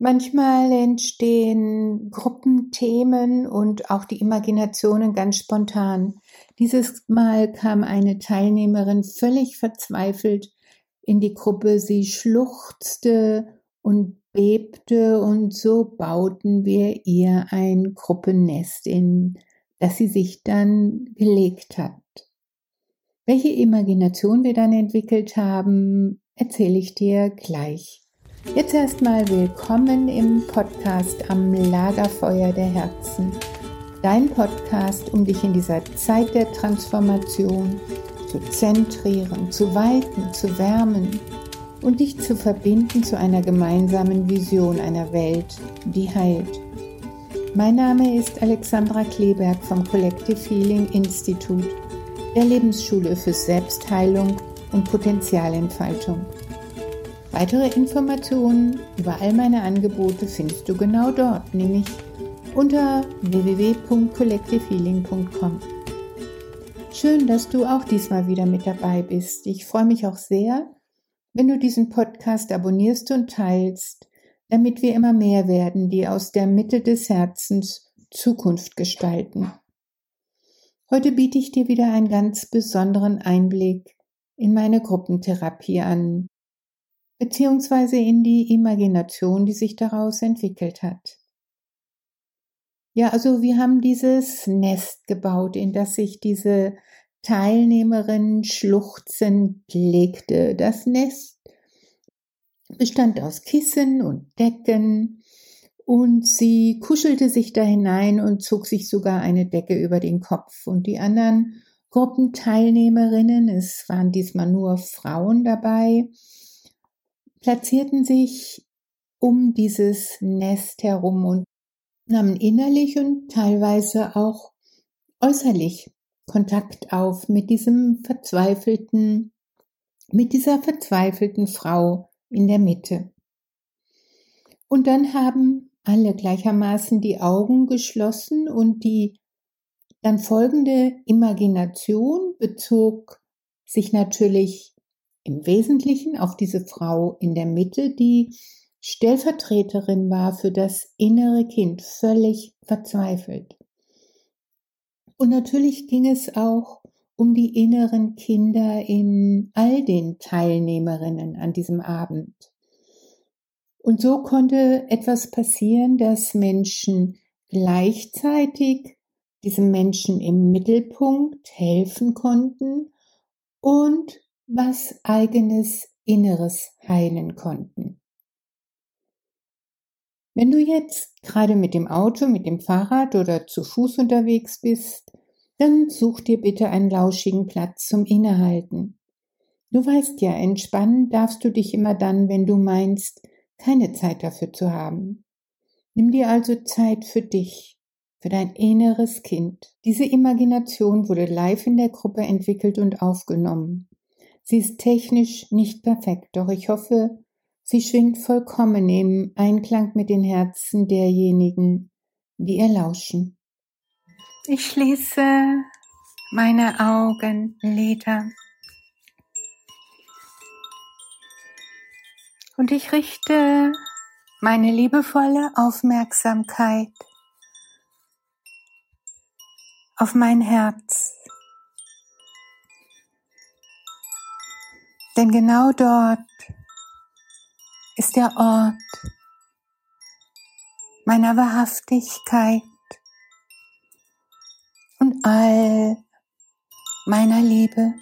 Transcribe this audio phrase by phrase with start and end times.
[0.00, 6.20] Manchmal entstehen Gruppenthemen und auch die Imaginationen ganz spontan.
[6.60, 10.52] Dieses Mal kam eine Teilnehmerin völlig verzweifelt
[11.02, 11.80] in die Gruppe.
[11.80, 13.48] Sie schluchzte
[13.82, 19.36] und bebte und so bauten wir ihr ein Gruppennest, in
[19.80, 21.94] das sie sich dann gelegt hat.
[23.26, 28.07] Welche Imagination wir dann entwickelt haben, erzähle ich dir gleich.
[28.54, 33.32] Jetzt erstmal willkommen im Podcast am Lagerfeuer der Herzen.
[34.02, 37.78] Dein Podcast, um dich in dieser Zeit der Transformation
[38.26, 41.20] zu zentrieren, zu weiten, zu wärmen
[41.82, 46.60] und dich zu verbinden zu einer gemeinsamen Vision einer Welt, die heilt.
[47.54, 51.68] Mein Name ist Alexandra Kleberg vom Collective Healing Institute,
[52.34, 54.36] der Lebensschule für Selbstheilung
[54.72, 56.24] und Potenzialentfaltung.
[57.30, 61.86] Weitere Informationen über all meine Angebote findest du genau dort, nämlich
[62.54, 65.60] unter www.collectivehealing.com.
[66.92, 69.46] Schön, dass du auch diesmal wieder mit dabei bist.
[69.46, 70.74] Ich freue mich auch sehr,
[71.34, 74.08] wenn du diesen Podcast abonnierst und teilst,
[74.48, 79.52] damit wir immer mehr werden, die aus der Mitte des Herzens Zukunft gestalten.
[80.90, 83.94] Heute biete ich dir wieder einen ganz besonderen Einblick
[84.36, 86.30] in meine Gruppentherapie an,
[87.18, 91.18] beziehungsweise in die Imagination, die sich daraus entwickelt hat.
[92.94, 96.74] Ja, also wir haben dieses Nest gebaut, in das sich diese
[97.22, 100.54] Teilnehmerin schluchzend legte.
[100.54, 101.38] Das Nest
[102.76, 105.22] bestand aus Kissen und Decken
[105.84, 110.66] und sie kuschelte sich da hinein und zog sich sogar eine Decke über den Kopf
[110.66, 116.08] und die anderen Gruppenteilnehmerinnen, es waren diesmal nur Frauen dabei,
[117.40, 118.66] platzierten sich
[119.18, 121.44] um dieses Nest herum und
[122.06, 124.52] nahmen innerlich und teilweise auch
[125.20, 125.90] äußerlich
[126.26, 129.32] Kontakt auf mit diesem verzweifelten,
[130.12, 133.10] mit dieser verzweifelten Frau in der Mitte.
[134.68, 139.18] Und dann haben alle gleichermaßen die Augen geschlossen und die
[140.02, 143.20] dann folgende Imagination bezog
[143.64, 144.74] sich natürlich
[145.28, 148.34] im Wesentlichen auf diese Frau in der Mitte, die
[148.80, 153.56] Stellvertreterin war für das innere Kind, völlig verzweifelt.
[155.18, 156.80] Und natürlich ging es auch
[157.16, 162.34] um die inneren Kinder in all den Teilnehmerinnen an diesem Abend.
[163.78, 167.18] Und so konnte etwas passieren, dass Menschen
[167.48, 168.96] gleichzeitig
[169.44, 172.92] diesem Menschen im Mittelpunkt helfen konnten
[173.60, 178.00] und was eigenes Inneres heilen konnten.
[180.34, 185.12] Wenn du jetzt gerade mit dem Auto, mit dem Fahrrad oder zu Fuß unterwegs bist,
[185.58, 188.98] dann such dir bitte einen lauschigen Platz zum Innehalten.
[189.70, 193.20] Du weißt ja, entspannen darfst du dich immer dann, wenn du meinst,
[193.58, 195.24] keine Zeit dafür zu haben.
[195.92, 197.76] Nimm dir also Zeit für dich,
[198.20, 199.74] für dein inneres Kind.
[199.84, 203.87] Diese Imagination wurde live in der Gruppe entwickelt und aufgenommen.
[204.50, 207.22] Sie ist technisch nicht perfekt, doch ich hoffe,
[207.64, 211.90] sie schwingt vollkommen im Einklang mit den Herzen derjenigen,
[212.38, 213.36] die ihr lauschen.
[214.46, 215.54] Ich schließe
[216.32, 218.24] meine Augenlider
[222.56, 223.70] und ich richte
[224.40, 226.94] meine liebevolle Aufmerksamkeit
[229.96, 231.17] auf mein Herz.
[235.18, 236.20] Denn genau dort
[237.96, 238.76] ist der Ort
[241.06, 242.62] meiner Wahrhaftigkeit
[245.00, 245.96] und all
[247.06, 247.94] meiner Liebe.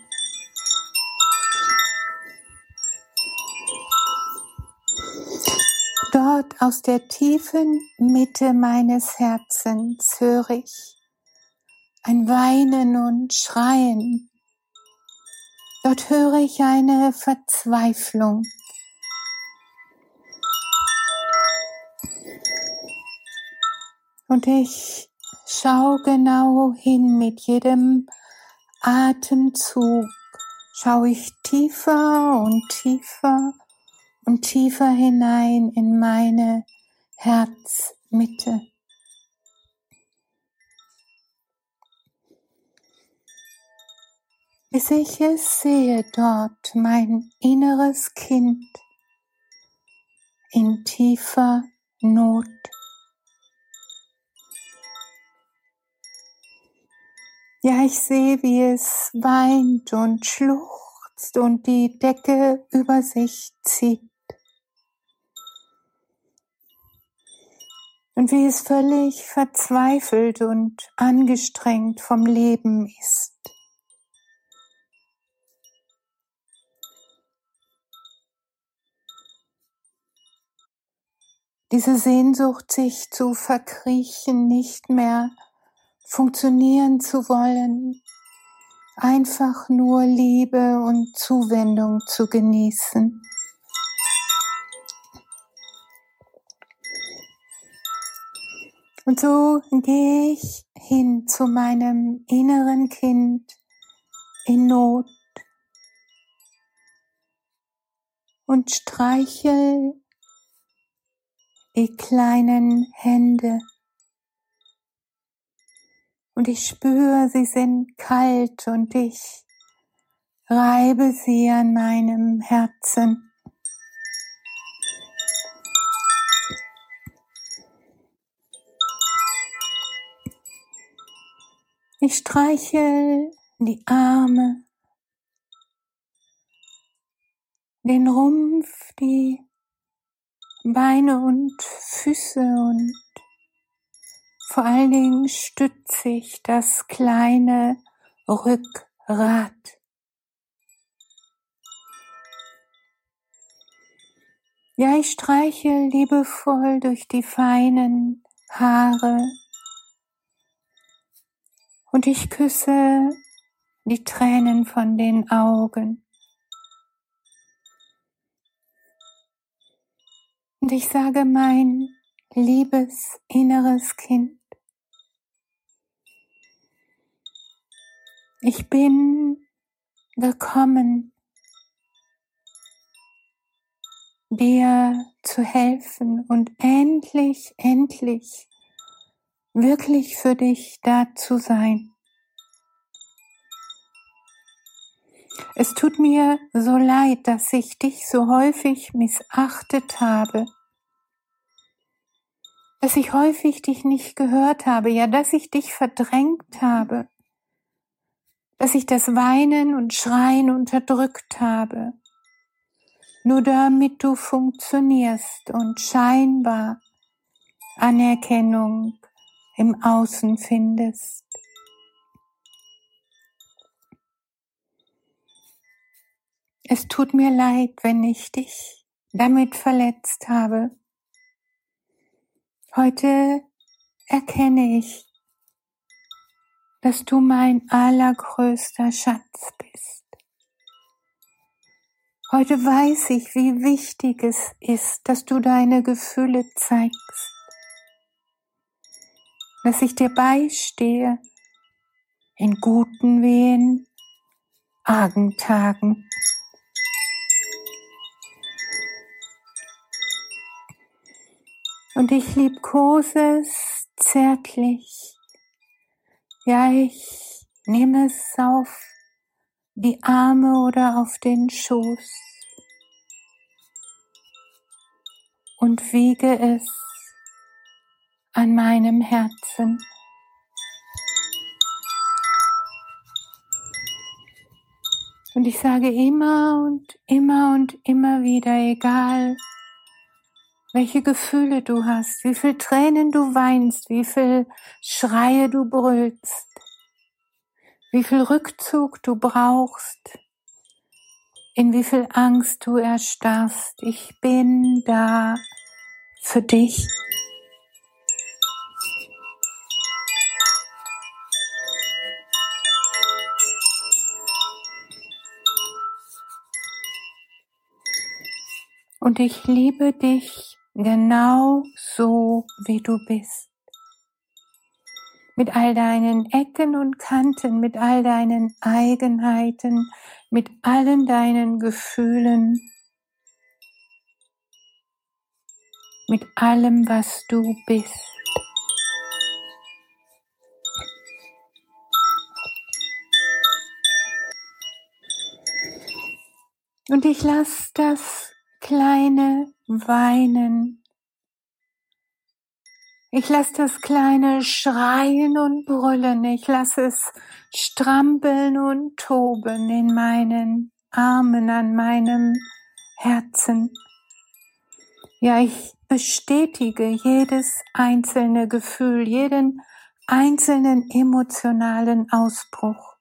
[6.13, 10.99] Dort aus der tiefen Mitte meines Herzens höre ich
[12.03, 14.29] ein Weinen und Schreien
[15.87, 18.43] Dort höre ich eine Verzweiflung.
[24.27, 25.09] Und ich
[25.47, 28.09] schau genau hin mit jedem
[28.81, 30.07] Atemzug.
[30.75, 33.53] Schaue ich tiefer und tiefer
[34.25, 36.65] und tiefer hinein in meine
[37.15, 38.61] Herzmitte.
[44.77, 48.63] Bis ich es sehe dort mein inneres Kind
[50.51, 51.65] in tiefer
[52.03, 52.45] Not.
[57.63, 64.03] Ja, ich sehe, wie es weint und schluchzt und die Decke über sich zieht.
[68.15, 73.56] Und wie es völlig verzweifelt und angestrengt vom Leben ist.
[81.73, 85.31] Diese Sehnsucht, sich zu verkriechen, nicht mehr
[86.07, 88.01] funktionieren zu wollen,
[88.95, 93.21] einfach nur Liebe und Zuwendung zu genießen.
[99.05, 103.53] Und so gehe ich hin zu meinem inneren Kind
[104.45, 105.07] in Not
[108.47, 110.01] und streichel
[111.77, 113.59] die kleinen Hände.
[116.35, 119.45] Und ich spüre, sie sind kalt und ich
[120.49, 123.31] reibe sie an meinem Herzen.
[132.01, 134.65] Ich streichel die Arme,
[137.83, 139.46] den Rumpf, die
[140.73, 142.95] Beine und Füße und
[144.49, 147.77] vor allen Dingen stütze ich das kleine
[148.29, 149.53] Rückgrat.
[154.77, 159.27] Ja, ich streiche liebevoll durch die feinen Haare
[161.93, 163.11] und ich küsse
[163.85, 166.06] die Tränen von den Augen.
[170.67, 171.91] Und ich sage mein
[172.35, 174.41] liebes inneres Kind,
[178.41, 179.47] ich bin
[180.17, 181.13] gekommen,
[184.29, 188.49] dir zu helfen und endlich, endlich
[189.55, 191.93] wirklich für dich da zu sein.
[195.55, 200.45] Es tut mir so leid, dass ich dich so häufig missachtet habe,
[202.87, 207.09] dass ich häufig dich nicht gehört habe, ja, dass ich dich verdrängt habe,
[208.59, 211.95] dass ich das Weinen und Schreien unterdrückt habe,
[213.25, 216.81] nur damit du funktionierst und scheinbar
[217.75, 219.01] Anerkennung
[219.57, 221.25] im Außen findest.
[226.63, 230.71] Es tut mir leid, wenn ich dich damit verletzt habe.
[232.77, 233.41] Heute
[234.07, 235.07] erkenne ich,
[236.83, 240.05] dass du mein allergrößter Schatz bist.
[242.33, 247.33] Heute weiß ich, wie wichtig es ist, dass du deine Gefühle zeigst,
[249.65, 251.19] dass ich dir beistehe
[252.37, 253.87] in guten Wehen,
[254.85, 256.07] argen Tagen.
[261.97, 265.17] Und ich liebkose es zärtlich.
[266.45, 268.69] Ja, ich nehme es auf
[269.75, 272.11] die Arme oder auf den Schoß
[275.57, 276.71] und wiege es
[278.35, 279.79] an meinem Herzen.
[285.33, 289.39] Und ich sage immer und immer und immer wieder, egal
[290.77, 294.47] welche Gefühle du hast, wie viel Tränen du weinst, wie viel
[294.83, 296.47] Schreie du brüllst,
[297.93, 300.19] wie viel Rückzug du brauchst,
[301.55, 303.83] in wie viel Angst du erstarrst.
[303.85, 305.37] Ich bin da
[306.21, 306.87] für dich.
[319.01, 323.49] Und ich liebe dich genau so, wie du bist.
[325.37, 329.91] Mit all deinen Ecken und Kanten, mit all deinen Eigenheiten,
[330.31, 332.59] mit allen deinen Gefühlen,
[336.09, 338.13] mit allem, was du bist.
[346.89, 350.83] Und ich lasse das kleine Weinen
[353.11, 356.23] Ich lasse das Kleine schreien und brüllen.
[356.25, 357.13] Ich lasse es
[357.55, 362.35] strampeln und toben in meinen Armen, an meinem
[362.99, 363.73] Herzen.
[365.21, 369.63] Ja, ich bestätige jedes einzelne Gefühl, jeden
[370.07, 372.96] einzelnen emotionalen Ausbruch.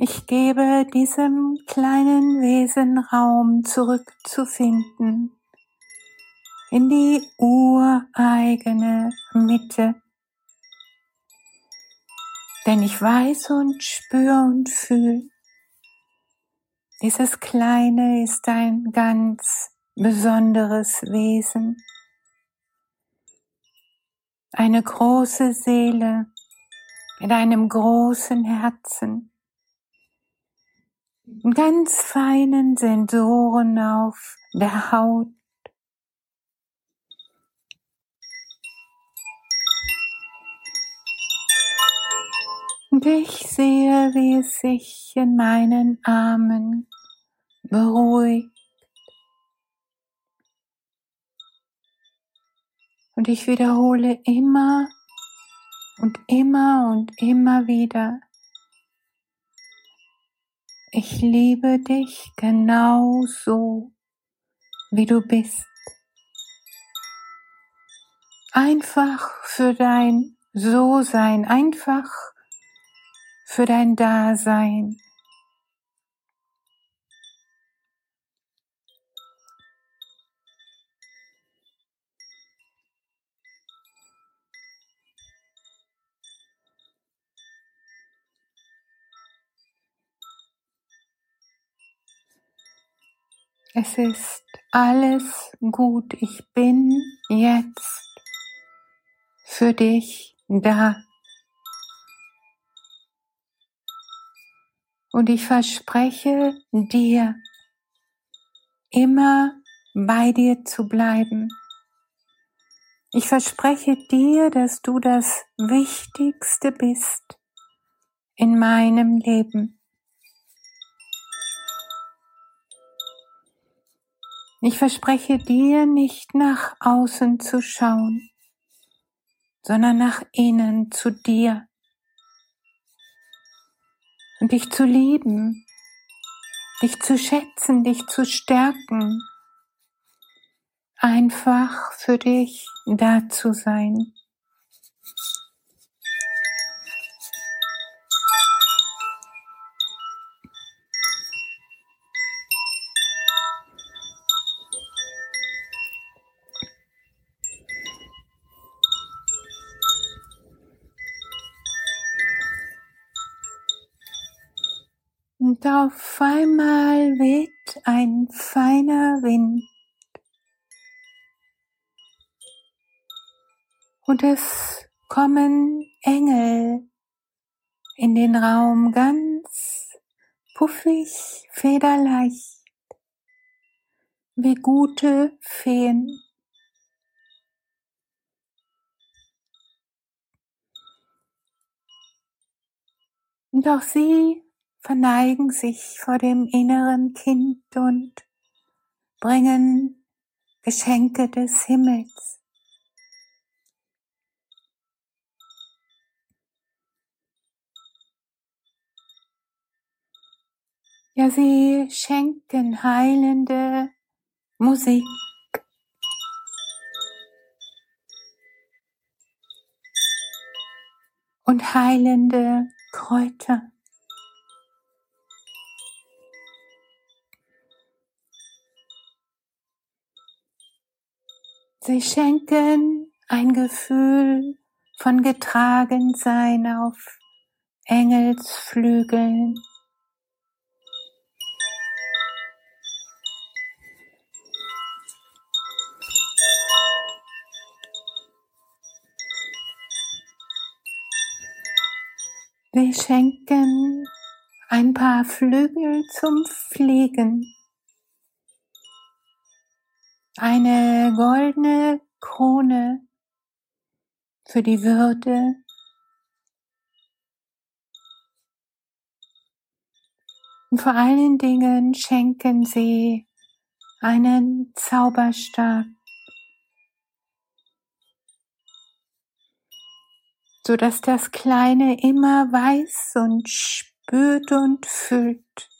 [0.00, 5.32] Ich gebe diesem kleinen Wesen Raum zurückzufinden.
[6.70, 10.00] In die ureigene Mitte.
[12.64, 15.28] Denn ich weiß und spüre und fühle,
[17.02, 21.76] dieses Kleine ist ein ganz besonderes Wesen,
[24.52, 26.26] eine große Seele
[27.18, 29.32] mit einem großen Herzen
[31.54, 35.28] ganz feinen Sensoren auf der Haut.
[42.90, 46.88] Und ich sehe, wie es sich in meinen Armen
[47.62, 48.50] beruhigt.
[53.14, 54.88] Und ich wiederhole immer
[55.98, 58.20] und immer und immer wieder,
[60.92, 63.92] ich liebe dich genau so,
[64.90, 65.66] wie du bist.
[68.52, 72.10] Einfach für dein So-Sein, einfach
[73.46, 74.96] für dein Dasein.
[93.80, 96.14] Es ist alles gut.
[96.14, 98.20] Ich bin jetzt
[99.44, 100.96] für dich da.
[105.12, 107.36] Und ich verspreche dir,
[108.90, 109.52] immer
[109.94, 111.48] bei dir zu bleiben.
[113.12, 117.38] Ich verspreche dir, dass du das Wichtigste bist
[118.34, 119.77] in meinem Leben.
[124.60, 128.28] Ich verspreche dir nicht nach außen zu schauen,
[129.62, 131.68] sondern nach innen zu dir
[134.40, 135.64] und dich zu lieben,
[136.82, 139.20] dich zu schätzen, dich zu stärken,
[140.96, 144.12] einfach für dich da zu sein.
[165.60, 169.64] Und auf einmal weht ein feiner Wind.
[174.06, 176.88] Und es kommen Engel
[177.96, 179.88] in den Raum ganz
[180.54, 181.08] puffig,
[181.50, 182.62] federleicht,
[184.36, 186.20] wie gute Feen.
[193.50, 194.47] Und auch sie
[194.80, 198.12] verneigen sich vor dem inneren Kind und
[199.20, 200.04] bringen
[200.62, 202.40] Geschenke des Himmels.
[211.14, 213.90] Ja, sie schenken heilende
[214.58, 215.04] Musik.
[221.42, 223.72] Und heilende Kräuter.
[231.88, 234.58] Sie schenken ein Gefühl
[234.98, 237.18] von Getragensein auf
[237.86, 239.54] Engelsflügeln.
[252.74, 254.06] Wir schenken
[254.68, 257.50] ein paar Flügel zum Fliegen
[260.40, 263.06] eine goldene Krone
[264.46, 265.56] für die Würde.
[270.70, 273.26] Und vor allen Dingen schenken sie
[274.00, 275.86] einen Zauberstab,
[280.66, 285.77] so dass das Kleine immer weiß und spürt und füllt.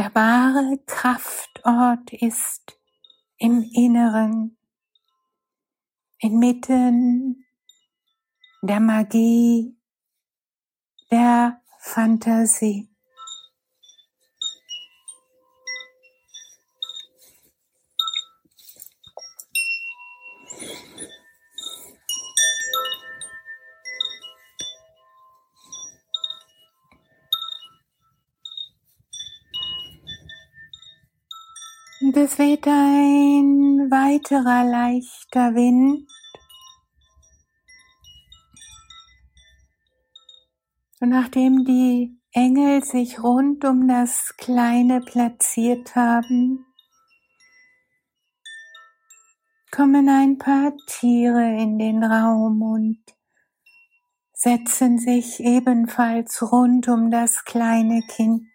[0.00, 2.80] Der wahre Kraftort ist
[3.36, 4.56] im Inneren,
[6.20, 7.44] inmitten
[8.62, 9.76] der Magie,
[11.10, 12.89] der Fantasie.
[32.10, 36.10] Und es weht ein weiterer leichter Wind.
[40.98, 46.66] Und nachdem die Engel sich rund um das Kleine platziert haben,
[49.70, 53.04] kommen ein paar Tiere in den Raum und
[54.32, 58.49] setzen sich ebenfalls rund um das kleine Kind.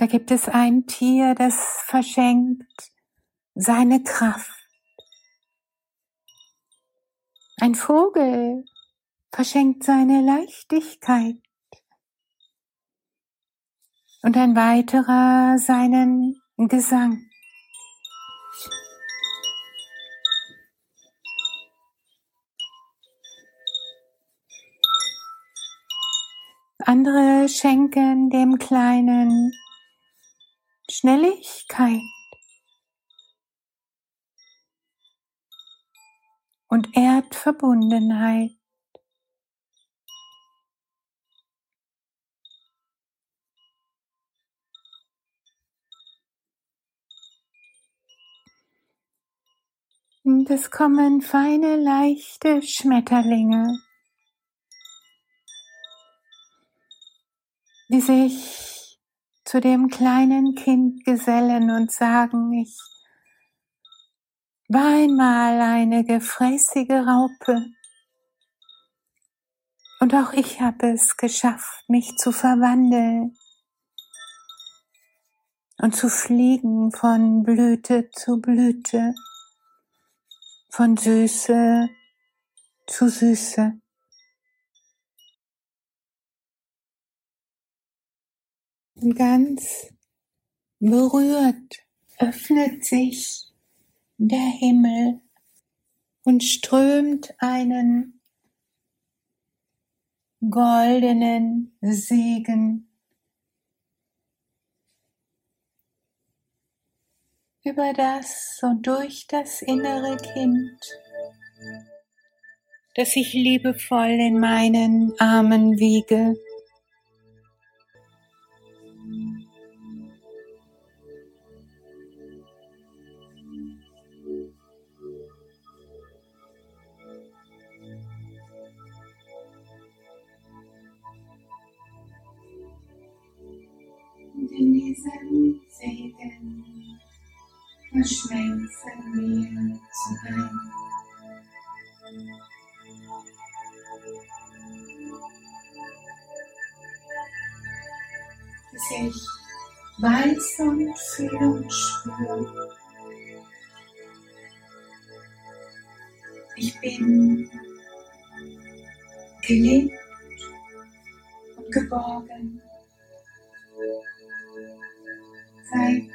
[0.00, 2.90] Da gibt es ein Tier, das verschenkt
[3.54, 4.50] seine Kraft.
[7.60, 8.64] Ein Vogel
[9.30, 11.36] verschenkt seine Leichtigkeit.
[14.22, 17.22] Und ein weiterer seinen Gesang.
[26.86, 29.52] Andere schenken dem Kleinen
[31.00, 32.02] Schnelligkeit
[36.68, 38.50] und Erdverbundenheit.
[50.22, 53.80] Und es kommen feine, leichte Schmetterlinge,
[57.88, 58.69] die sich
[59.50, 62.78] zu dem kleinen Kind gesellen und sagen, ich
[64.68, 67.66] war einmal eine gefräßige Raupe.
[69.98, 73.36] Und auch ich habe es geschafft, mich zu verwandeln
[75.78, 79.16] und zu fliegen von Blüte zu Blüte,
[80.68, 81.88] von Süße
[82.86, 83.80] zu Süße.
[89.14, 89.88] Ganz
[90.78, 91.86] berührt
[92.18, 93.46] öffnet sich
[94.18, 95.20] der Himmel
[96.24, 98.20] und strömt einen
[100.48, 102.88] goldenen Segen
[107.62, 110.80] über das und durch das innere Kind,
[112.96, 116.36] das ich liebevoll in meinen Armen wiege.
[134.60, 137.00] In diesem Segen
[137.90, 138.68] verschmelzen
[139.14, 140.60] wir zu einem.
[148.72, 149.18] Dass ich
[149.98, 152.76] weiß und fühle und spüre.
[156.56, 157.50] Ich bin
[159.40, 159.94] geliebt
[161.56, 162.62] und geborgen.
[165.72, 166.09] Bye.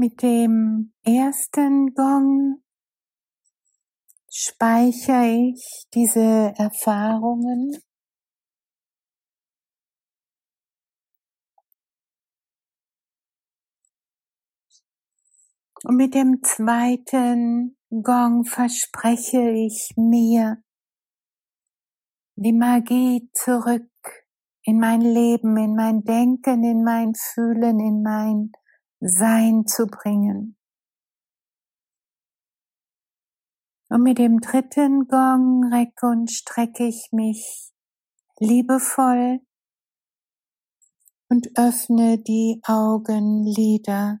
[0.00, 2.62] Mit dem ersten Gong
[4.30, 7.76] speichere ich diese Erfahrungen.
[15.82, 20.62] Und mit dem zweiten Gong verspreche ich mir
[22.36, 23.90] die Magie zurück
[24.62, 28.52] in mein Leben, in mein Denken, in mein Fühlen, in mein
[29.00, 30.56] Sein zu bringen.
[33.90, 37.72] Und mit dem dritten Gong recke und strecke ich mich
[38.38, 39.40] liebevoll
[41.30, 44.20] und öffne die Augenlider.